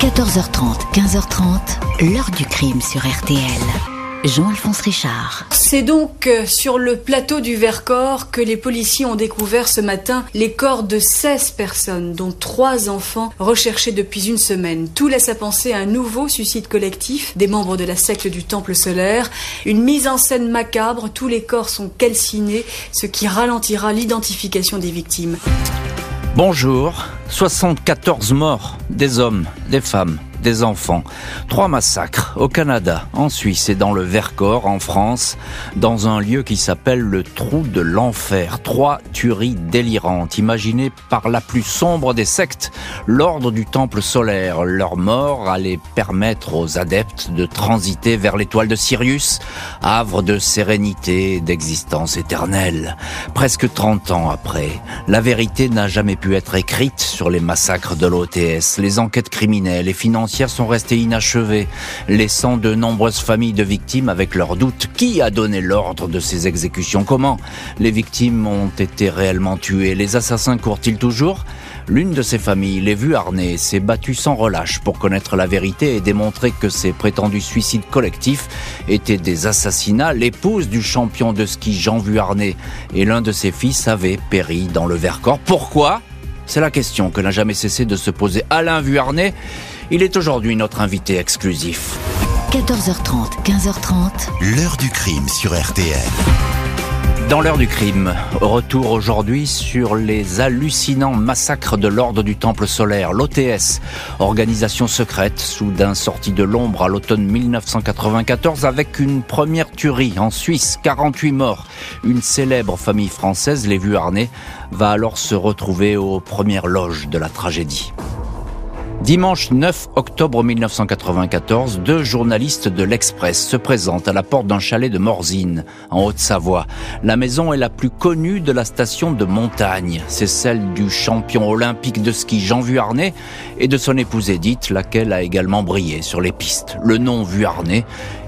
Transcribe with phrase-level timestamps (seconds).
[0.00, 3.40] 14h30, 15h30, l'heure du crime sur RTL.
[4.24, 5.46] Jean-Alphonse Richard.
[5.50, 10.24] C'est donc euh, sur le plateau du Vercors que les policiers ont découvert ce matin
[10.34, 14.88] les corps de 16 personnes, dont 3 enfants recherchés depuis une semaine.
[14.88, 18.44] Tout laisse à penser à un nouveau suicide collectif des membres de la secte du
[18.44, 19.30] Temple solaire.
[19.66, 24.90] Une mise en scène macabre, tous les corps sont calcinés, ce qui ralentira l'identification des
[24.90, 25.36] victimes.
[26.36, 26.92] Bonjour,
[27.28, 31.02] 74 morts, des hommes, des femmes, des enfants.
[31.48, 35.36] Trois massacres au Canada, en Suisse et dans le Vercors, en France,
[35.74, 38.60] dans un lieu qui s'appelle le Trou de l'Enfer.
[38.62, 42.70] Trois tueries délirantes, imaginées par la plus sombre des sectes,
[43.06, 44.64] l'ordre du Temple solaire.
[44.64, 49.38] Leur mort allait permettre aux adeptes de transiter vers l'étoile de Sirius,
[49.82, 52.96] havre de sérénité, d'existence éternelle.
[53.32, 54.68] Presque 30 ans après,
[55.08, 59.88] la vérité n'a jamais pu être écrite sur les massacres de l'OTS, les enquêtes criminelles
[59.88, 61.68] et financières sont restées inachevées,
[62.08, 64.88] laissant de nombreuses familles de victimes avec leurs doutes.
[64.96, 67.04] Qui a donné l'ordre de ces exécutions?
[67.04, 67.38] Comment
[67.78, 69.94] les victimes ont été réellement tuées?
[69.94, 71.44] Les assassins courent-ils toujours?
[71.86, 76.00] L'une de ces familles, les Vuarnet, s'est battue sans relâche pour connaître la vérité et
[76.00, 78.48] démontrer que ces prétendus suicides collectifs
[78.88, 80.14] étaient des assassinats.
[80.14, 82.56] L'épouse du champion de ski Jean Vuarnet
[82.94, 85.38] et l'un de ses fils avaient péri dans le Vercors.
[85.38, 86.00] Pourquoi?
[86.46, 89.34] C'est la question que n'a jamais cessé de se poser Alain Vuarnet
[89.90, 91.98] il est aujourd'hui notre invité exclusif.
[92.50, 94.56] 14h30, 15h30.
[94.56, 95.98] L'heure du crime sur RTL.
[97.28, 103.12] Dans l'heure du crime, retour aujourd'hui sur les hallucinants massacres de l'ordre du Temple solaire,
[103.12, 103.80] l'OTS,
[104.18, 110.78] organisation secrète, soudain sortie de l'ombre à l'automne 1994 avec une première tuerie en Suisse,
[110.82, 111.66] 48 morts.
[112.04, 114.28] Une célèbre famille française, les Vuarnet,
[114.70, 117.92] va alors se retrouver aux premières loges de la tragédie.
[119.04, 124.90] Dimanche 9 octobre 1994, deux journalistes de l'Express se présentent à la porte d'un chalet
[124.90, 126.66] de Morzine, en Haute-Savoie.
[127.02, 130.00] La maison est la plus connue de la station de montagne.
[130.08, 133.12] C'est celle du champion olympique de ski Jean Vuarnet
[133.58, 136.78] et de son épouse Edith, laquelle a également brillé sur les pistes.
[136.82, 137.84] Le nom Vuarnet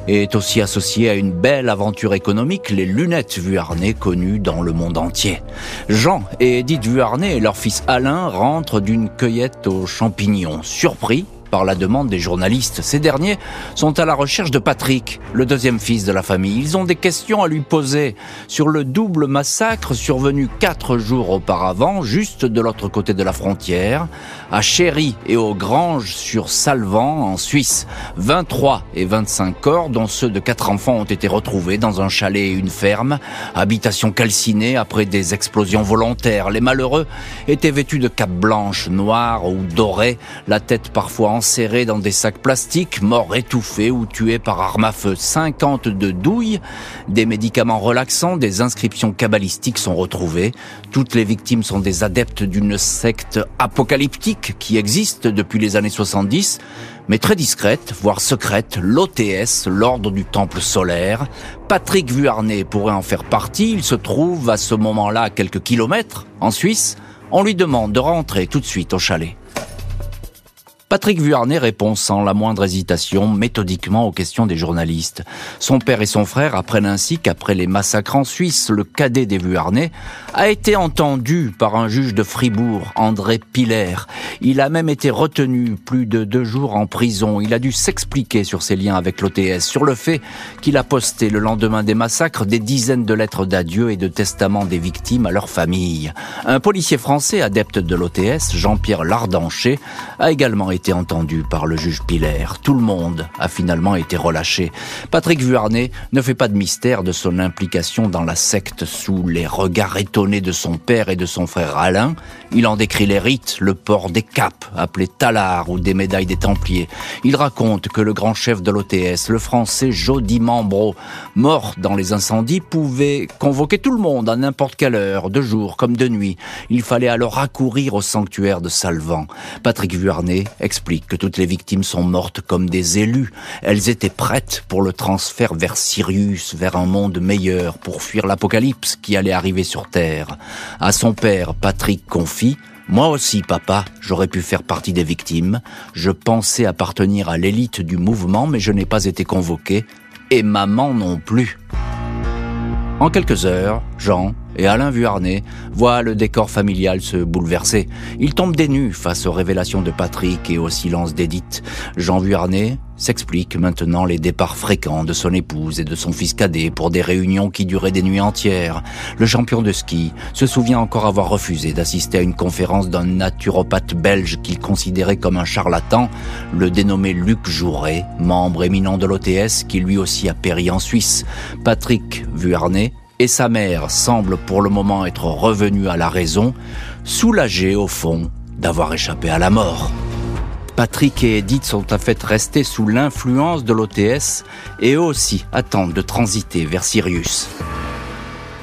[0.09, 4.99] est aussi associé à une belle aventure économique, les lunettes Vuarnet connues dans le monde
[4.99, 5.43] entier.
[5.89, 10.62] Jean et Edith Vuarnet et leur fils Alain rentrent d'une cueillette aux champignons.
[10.62, 12.83] Surpris, par la demande des journalistes.
[12.83, 13.39] Ces derniers
[13.75, 16.59] sont à la recherche de Patrick, le deuxième fils de la famille.
[16.59, 18.15] Ils ont des questions à lui poser
[18.49, 24.09] sur le double massacre survenu quatre jours auparavant, juste de l'autre côté de la frontière,
[24.51, 27.87] à Chéry et aux Granges sur Salvan, en Suisse.
[28.17, 32.43] 23 et 25 corps, dont ceux de quatre enfants, ont été retrouvés dans un chalet
[32.43, 33.19] et une ferme,
[33.55, 36.51] habitation calcinée après des explosions volontaires.
[36.51, 37.06] Les malheureux
[37.49, 40.19] étaient vêtus de capes blanches, noires ou dorées,
[40.49, 44.93] la tête parfois enserrés dans des sacs plastiques, morts étouffés ou tués par arme à
[44.93, 45.15] feu.
[45.17, 46.61] 50 de douilles,
[47.09, 50.53] des médicaments relaxants, des inscriptions cabalistiques sont retrouvées.
[50.93, 56.59] Toutes les victimes sont des adeptes d'une secte apocalyptique qui existe depuis les années 70,
[57.09, 61.27] mais très discrète, voire secrète, l'OTS, l'ordre du temple solaire.
[61.69, 66.27] Patrick Vuarnet pourrait en faire partie, il se trouve à ce moment-là à quelques kilomètres,
[66.41, 66.97] en Suisse.
[67.31, 69.37] On lui demande de rentrer tout de suite au chalet.
[70.89, 75.25] Patrick Vuarnet répond sans la moindre hésitation, méthodiquement aux questions des journalistes.
[75.59, 79.39] Son père et son frère apprennent ainsi qu'après les massacres en Suisse, le cadet des
[79.39, 79.91] Vuarnet
[80.33, 83.97] a été entendu par un juge de Fribourg, André Piller.
[84.41, 87.41] Il a même été retenu plus de deux jours en prison.
[87.41, 90.21] Il a dû s'expliquer sur ses liens avec l'OTS, sur le fait
[90.61, 94.65] qu'il a posté le lendemain des massacres des dizaines de lettres d'adieu et de testaments
[94.65, 96.13] des victimes à leurs familles.
[96.45, 99.81] Un policier français adepte de l'OTS, Jean-Pierre Lardancher,
[100.21, 102.59] a également été entendu par le juge Pilaire.
[102.62, 104.70] Tout le monde a finalement été relâché.
[105.10, 109.47] Patrick Vuarnet ne fait pas de mystère de son implication dans la secte sous les
[109.47, 112.14] regards étonnés de son père et de son frère Alain.
[112.53, 116.37] Il en décrit les rites, le port des capes, appelés talards ou des médailles des
[116.37, 116.88] Templiers.
[117.25, 120.94] Il raconte que le grand chef de l'OTS, le français Jody Mambro,
[121.34, 125.76] mort dans les incendies, pouvait convoquer tout le monde à n'importe quelle heure, de jour
[125.79, 126.37] comme de nuit.
[126.69, 129.26] Il fallait alors accourir au sanctuaire de Salvan.
[129.62, 133.31] Patrick Vuarnet explique que toutes les victimes sont mortes comme des élus.
[133.63, 138.97] Elles étaient prêtes pour le transfert vers Sirius, vers un monde meilleur, pour fuir l'apocalypse
[138.97, 140.37] qui allait arriver sur Terre.
[140.79, 142.59] À son père, Patrick confie
[142.89, 145.61] moi aussi, papa, j'aurais pu faire partie des victimes.
[145.93, 149.85] Je pensais appartenir à l'élite du mouvement, mais je n'ai pas été convoqué.
[150.31, 151.59] Et maman non plus.
[153.01, 155.43] En quelques heures, Jean et Alain Vuarnet
[155.73, 157.88] voient le décor familial se bouleverser.
[158.19, 161.62] Ils tombent des face aux révélations de Patrick et au silence d'Edith.
[161.97, 166.70] Jean Vuarnet s'explique maintenant les départs fréquents de son épouse et de son fils cadet
[166.70, 168.82] pour des réunions qui duraient des nuits entières.
[169.19, 173.94] Le champion de ski se souvient encore avoir refusé d'assister à une conférence d'un naturopathe
[173.94, 176.11] belge qu'il considérait comme un charlatan,
[176.56, 181.25] le dénommé Luc Jouret, membre éminent de l'OTS qui lui aussi a péri en Suisse.
[181.64, 186.55] Patrick Vuarnet et sa mère semble pour le moment être revenue à la raison,
[187.05, 189.91] soulagée au fond d'avoir échappé à la mort.
[190.77, 194.45] Patrick et Edith sont en fait restés sous l'influence de l'OTS
[194.81, 197.49] et eux aussi attendent de transiter vers Sirius.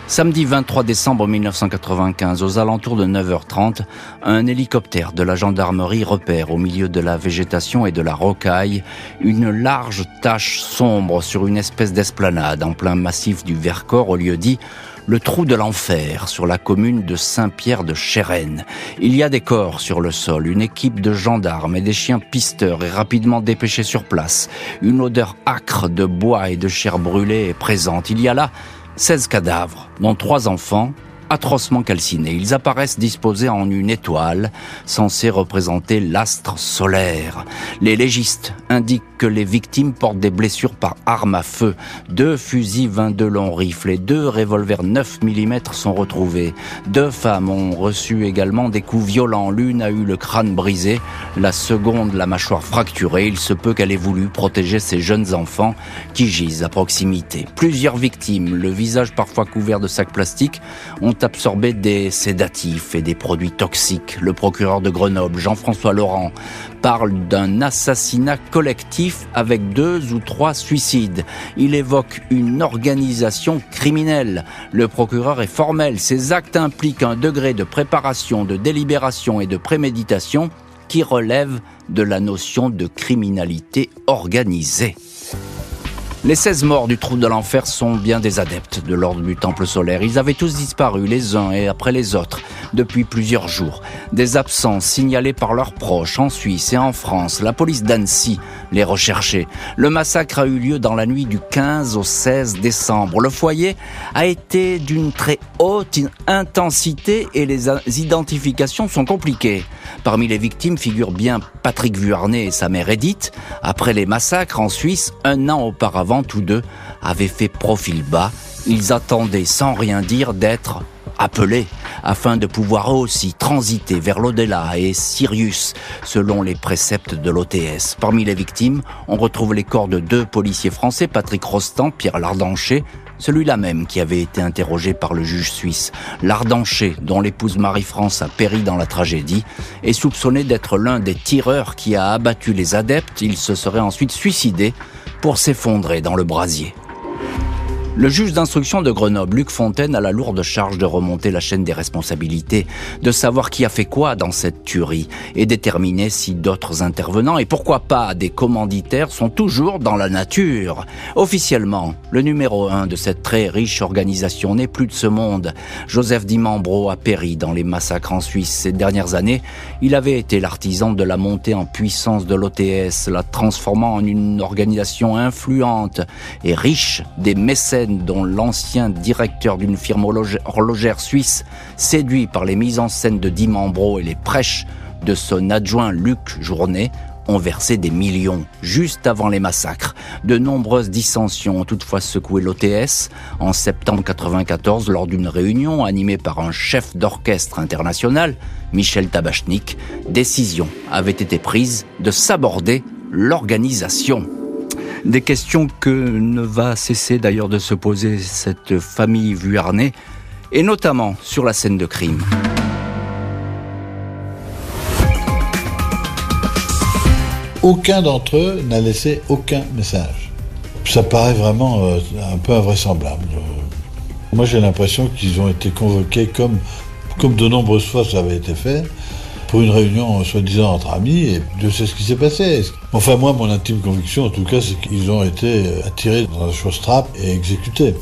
[0.05, 3.83] Samedi 23 décembre 1995, aux alentours de 9h30,
[4.21, 8.83] un hélicoptère de la gendarmerie repère au milieu de la végétation et de la rocaille
[9.21, 14.35] une large tache sombre sur une espèce d'esplanade en plein massif du Vercors au lieu
[14.35, 14.59] dit
[15.05, 18.65] le trou de l'enfer sur la commune de Saint-Pierre de Chérennes.
[19.01, 22.19] Il y a des corps sur le sol, une équipe de gendarmes et des chiens
[22.19, 24.49] pisteurs est rapidement dépêchés sur place.
[24.81, 28.09] Une odeur âcre de bois et de chair brûlée est présente.
[28.09, 28.51] Il y a là
[28.95, 30.93] 16 cadavres, dont trois enfants,
[31.33, 32.33] atrocement calcinés.
[32.33, 34.51] Ils apparaissent disposés en une étoile,
[34.85, 37.45] censée représenter l'astre solaire.
[37.81, 41.75] Les légistes indiquent que les victimes portent des blessures par arme à feu.
[42.09, 46.53] Deux fusils 22 longs rifles et deux revolvers 9 mm sont retrouvés.
[46.87, 49.49] Deux femmes ont reçu également des coups violents.
[49.49, 51.01] L'une a eu le crâne brisé,
[51.37, 53.27] la seconde la mâchoire fracturée.
[53.27, 55.73] Il se peut qu'elle ait voulu protéger ses jeunes enfants
[56.13, 57.45] qui gisent à proximité.
[57.55, 60.61] Plusieurs victimes, le visage parfois couvert de sacs plastiques,
[61.01, 64.17] ont absorbé des sédatifs et des produits toxiques.
[64.21, 66.31] Le procureur de Grenoble, Jean-François Laurent,
[66.81, 71.25] parle d'un assassinat collectif avec deux ou trois suicides.
[71.57, 74.45] Il évoque une organisation criminelle.
[74.71, 75.99] Le procureur est formel.
[75.99, 80.49] Ces actes impliquent un degré de préparation, de délibération et de préméditation
[80.87, 81.59] qui relève
[81.89, 84.95] de la notion de criminalité organisée.
[86.25, 89.67] Les 16 morts du trou de l'enfer sont bien des adeptes de l'ordre du Temple
[89.67, 90.01] solaire.
[90.03, 92.39] Ils avaient tous disparu les uns et après les autres
[92.73, 93.81] depuis plusieurs jours.
[94.11, 97.41] Des absences signalées par leurs proches en Suisse et en France.
[97.41, 98.39] La police d'Annecy
[98.71, 99.47] les recherchait.
[99.77, 103.21] Le massacre a eu lieu dans la nuit du 15 au 16 décembre.
[103.21, 103.75] Le foyer
[104.13, 107.67] a été d'une très haute intensité et les
[107.99, 109.63] identifications sont compliquées.
[110.03, 113.31] Parmi les victimes figurent bien Patrick Vuarnet et sa mère Edith.
[113.61, 116.61] Après les massacres en Suisse, un an auparavant, tous deux
[117.01, 118.31] avaient fait profil bas.
[118.65, 120.83] Ils attendaient sans rien dire d'être
[121.23, 121.67] appelés
[122.03, 125.73] afin de pouvoir aussi transiter vers l'au-delà et Sirius
[126.03, 127.95] selon les préceptes de l'OTS.
[127.99, 132.83] Parmi les victimes, on retrouve les corps de deux policiers français, Patrick Rostand, Pierre Lardancher,
[133.19, 135.93] celui-là même qui avait été interrogé par le juge suisse.
[136.21, 139.45] Lardancher, dont l'épouse Marie-France a péri dans la tragédie,
[139.83, 143.21] est soupçonné d'être l'un des tireurs qui a abattu les adeptes.
[143.21, 144.73] Il se serait ensuite suicidé
[145.21, 146.73] pour s'effondrer dans le brasier.
[147.95, 151.63] Le juge d'instruction de Grenoble, Luc Fontaine, a la lourde charge de remonter la chaîne
[151.63, 152.65] des responsabilités,
[153.03, 157.45] de savoir qui a fait quoi dans cette tuerie et déterminer si d'autres intervenants et
[157.45, 160.87] pourquoi pas des commanditaires sont toujours dans la nature.
[161.15, 165.53] Officiellement, le numéro un de cette très riche organisation n'est plus de ce monde.
[165.87, 169.43] Joseph Dimambro a péri dans les massacres en Suisse ces dernières années.
[169.83, 174.41] Il avait été l'artisan de la montée en puissance de l'OTS, la transformant en une
[174.41, 176.01] organisation influente
[176.43, 181.45] et riche des mécènes dont l'ancien directeur d'une firme horlogère suisse,
[181.77, 184.65] séduit par les mises en scène de Dimambro et les prêches
[185.05, 186.91] de son adjoint Luc Journet,
[187.27, 189.95] ont versé des millions juste avant les massacres.
[190.23, 193.09] De nombreuses dissensions ont toutefois secoué l'OTS.
[193.39, 198.35] En septembre 94, lors d'une réunion animée par un chef d'orchestre international,
[198.73, 199.77] Michel Tabachnik,
[200.09, 204.27] décision avait été prise de s'aborder l'organisation.
[205.05, 209.91] Des questions que ne va cesser d'ailleurs de se poser cette famille Vuarnet,
[210.53, 212.23] et notamment sur la scène de crime.
[217.61, 220.31] Aucun d'entre eux n'a laissé aucun message.
[220.85, 221.99] Ça paraît vraiment euh,
[222.33, 223.27] un peu invraisemblable.
[224.31, 226.59] Moi j'ai l'impression qu'ils ont été convoqués comme,
[227.19, 228.83] comme de nombreuses fois ça avait été fait,
[229.53, 232.63] pour une réunion soi-disant entre amis, et Dieu sait ce qui s'est passé.
[232.91, 236.51] Enfin, moi, mon intime conviction, en tout cas, c'est qu'ils ont été attirés dans un
[236.51, 237.93] chose trappe et exécutés.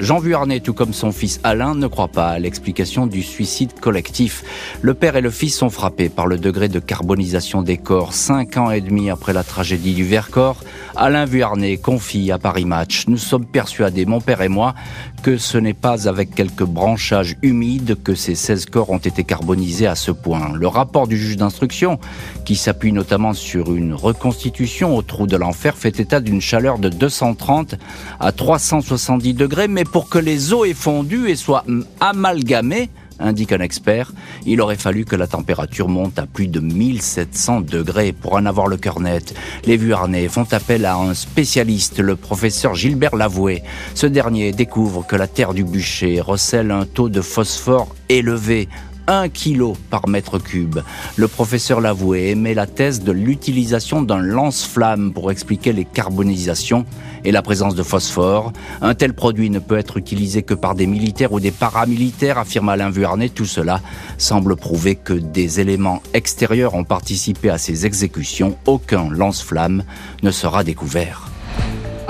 [0.00, 4.44] Jean Vuarnet, tout comme son fils Alain, ne croit pas à l'explication du suicide collectif.
[4.80, 8.12] Le père et le fils sont frappés par le degré de carbonisation des corps.
[8.12, 10.62] Cinq ans et demi après la tragédie du Vercors,
[10.94, 14.74] Alain Vuarnet confie à Paris Match Nous sommes persuadés, mon père et moi,
[15.22, 19.86] que ce n'est pas avec quelques branchages humides que ces 16 corps ont été carbonisés
[19.86, 20.52] à ce point.
[20.54, 21.98] Le rapport du juge d'instruction,
[22.44, 26.88] qui s'appuie notamment sur une reconstitution au trou de l'enfer, fait état d'une chaleur de
[26.88, 27.74] 230
[28.20, 31.64] à 370 degrés, mais pour que les eaux aient fondu et soient
[32.00, 34.12] amalgamées, indique un expert,
[34.46, 38.66] il aurait fallu que la température monte à plus de 1700 degrés pour en avoir
[38.66, 39.34] le cœur net.
[39.64, 43.62] Les Vuarnais font appel à un spécialiste, le professeur Gilbert Lavoué.
[43.94, 48.68] Ce dernier découvre que la terre du bûcher recèle un taux de phosphore élevé,
[49.08, 50.78] 1 kg par mètre cube.
[51.16, 56.84] Le professeur Lavoué émet la thèse de l'utilisation d'un lance-flamme pour expliquer les carbonisations
[57.24, 58.52] et la présence de phosphore.
[58.82, 62.68] Un tel produit ne peut être utilisé que par des militaires ou des paramilitaires, affirme
[62.68, 63.30] Alain Vuarnet.
[63.30, 63.80] Tout cela
[64.18, 68.56] semble prouver que des éléments extérieurs ont participé à ces exécutions.
[68.66, 69.84] Aucun lance-flamme
[70.22, 71.37] ne sera découvert.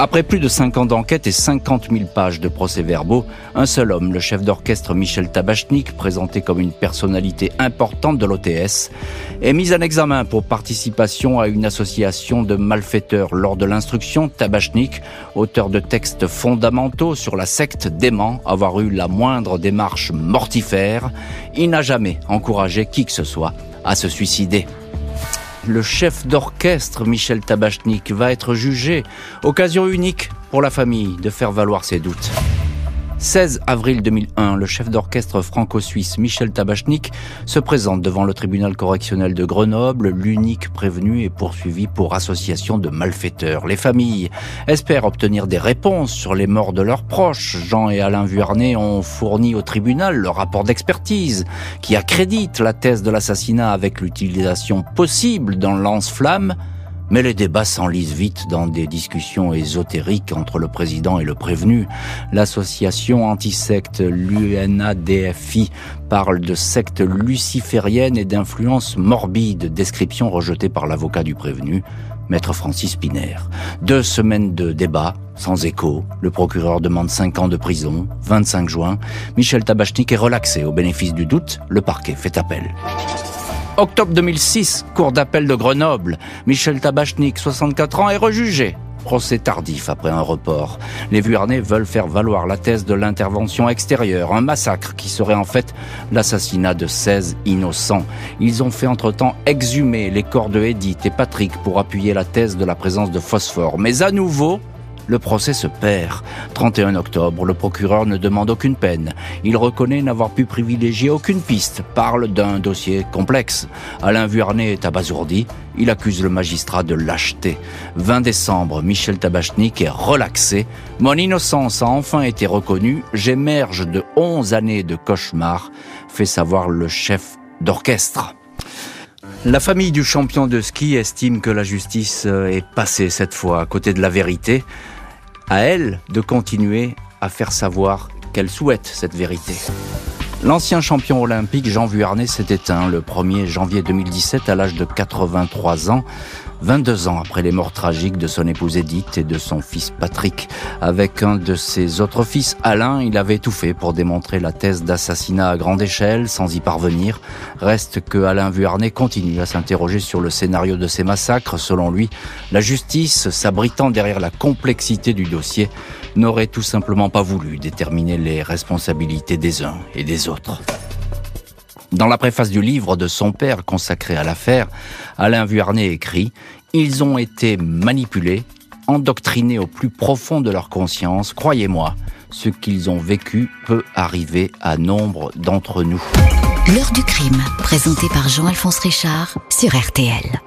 [0.00, 3.26] Après plus de 5 ans d'enquête et 50 000 pages de procès-verbaux,
[3.56, 8.92] un seul homme, le chef d'orchestre Michel Tabachnik, présenté comme une personnalité importante de l'OTS,
[9.42, 13.34] est mis en examen pour participation à une association de malfaiteurs.
[13.34, 15.02] Lors de l'instruction, Tabachnik,
[15.34, 21.10] auteur de textes fondamentaux sur la secte, dément avoir eu la moindre démarche mortifère.
[21.56, 23.52] Il n'a jamais encouragé qui que ce soit
[23.84, 24.64] à se suicider
[25.68, 29.02] le chef d'orchestre Michel Tabachnik va être jugé.
[29.42, 32.30] Occasion unique pour la famille de faire valoir ses doutes.
[33.20, 37.10] 16 avril 2001, le chef d'orchestre franco-suisse Michel Tabachnik
[37.46, 40.10] se présente devant le tribunal correctionnel de Grenoble.
[40.10, 43.66] L'unique prévenu est poursuivi pour association de malfaiteurs.
[43.66, 44.30] Les familles
[44.68, 47.56] espèrent obtenir des réponses sur les morts de leurs proches.
[47.56, 51.44] Jean et Alain Vuarnet ont fourni au tribunal le rapport d'expertise
[51.82, 56.54] qui accrédite la thèse de l'assassinat avec l'utilisation possible d'un lance-flamme
[57.10, 61.86] mais les débats s'enlisent vite dans des discussions ésotériques entre le président et le prévenu.
[62.32, 65.70] L'association antisecte, l'UNADFI,
[66.08, 71.82] parle de secte luciférienne et d'influence morbide, description rejetée par l'avocat du prévenu,
[72.28, 73.36] maître Francis Piner.
[73.82, 76.04] Deux semaines de débats, sans écho.
[76.20, 78.08] Le procureur demande 5 ans de prison.
[78.22, 78.98] 25 juin,
[79.36, 81.60] Michel Tabachnik est relaxé au bénéfice du doute.
[81.68, 82.62] Le parquet fait appel.
[83.78, 86.18] Octobre 2006, cour d'appel de Grenoble.
[86.48, 88.76] Michel Tabachnik, 64 ans, est rejugé.
[89.04, 90.80] Procès tardif après un report.
[91.12, 95.44] Les Vuarnais veulent faire valoir la thèse de l'intervention extérieure, un massacre qui serait en
[95.44, 95.76] fait
[96.10, 98.04] l'assassinat de 16 innocents.
[98.40, 102.56] Ils ont fait entre-temps exhumer les corps de Edith et Patrick pour appuyer la thèse
[102.56, 103.78] de la présence de phosphore.
[103.78, 104.58] Mais à nouveau,
[105.08, 106.22] le procès se perd.
[106.54, 109.12] 31 octobre, le procureur ne demande aucune peine.
[109.42, 113.66] Il reconnaît n'avoir pu privilégier aucune piste, parle d'un dossier complexe.
[114.02, 115.46] Alain Vuarnet est abasourdi.
[115.78, 117.56] Il accuse le magistrat de lâcheté.
[117.96, 120.66] 20 décembre, Michel Tabachnik est relaxé.
[121.00, 123.02] Mon innocence a enfin été reconnue.
[123.14, 125.70] J'émerge de 11 années de cauchemar,
[126.08, 128.34] fait savoir le chef d'orchestre.
[129.44, 133.66] La famille du champion de ski estime que la justice est passée cette fois à
[133.66, 134.64] côté de la vérité
[135.50, 139.54] à elle de continuer à faire savoir qu'elle souhaite cette vérité.
[140.44, 145.90] L'ancien champion olympique Jean Vuarnet s'est éteint le 1er janvier 2017 à l'âge de 83
[145.90, 146.04] ans
[146.62, 150.48] 22 ans après les morts tragiques de son épouse Edith et de son fils Patrick.
[150.80, 154.82] Avec un de ses autres fils, Alain, il avait tout fait pour démontrer la thèse
[154.82, 157.20] d'assassinat à grande échelle sans y parvenir.
[157.60, 161.58] Reste que Alain Vuarnet continue à s'interroger sur le scénario de ces massacres.
[161.58, 162.10] Selon lui,
[162.52, 165.68] la justice, s'abritant derrière la complexité du dossier,
[166.16, 170.60] n'aurait tout simplement pas voulu déterminer les responsabilités des uns et des autres.
[171.92, 174.68] Dans la préface du livre de son père consacré à l'affaire,
[175.16, 176.32] Alain Vuarnet écrit
[176.74, 178.44] Ils ont été manipulés,
[178.86, 181.32] endoctrinés au plus profond de leur conscience.
[181.32, 181.94] Croyez-moi,
[182.30, 186.02] ce qu'ils ont vécu peut arriver à nombre d'entre nous.
[186.74, 190.40] L'heure du crime, présenté par Jean-Alphonse Richard sur RTL.